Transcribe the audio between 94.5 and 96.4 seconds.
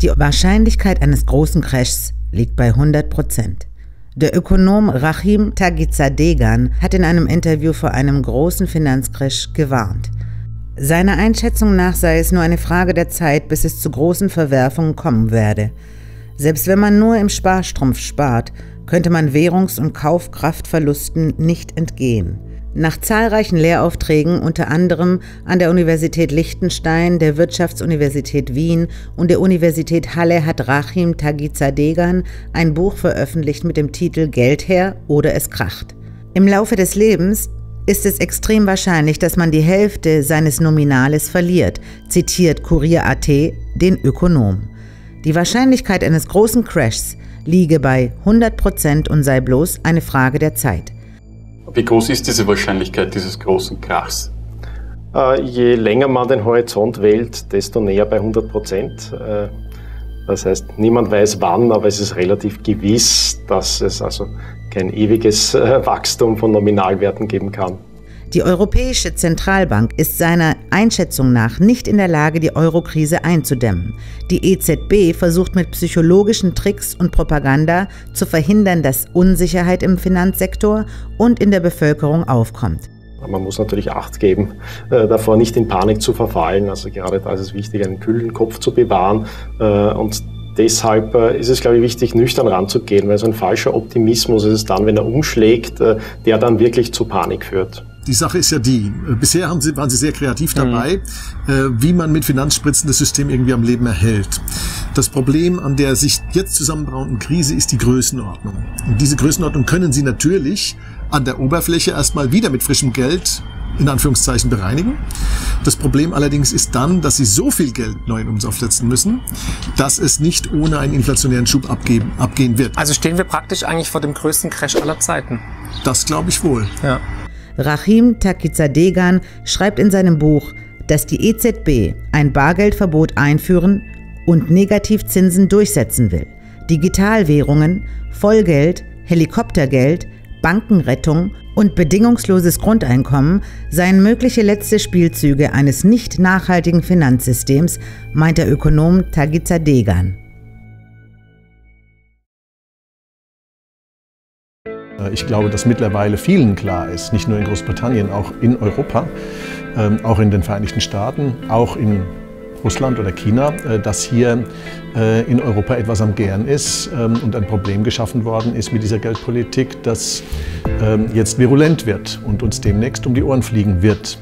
es dann, wenn er umschlägt, äh, der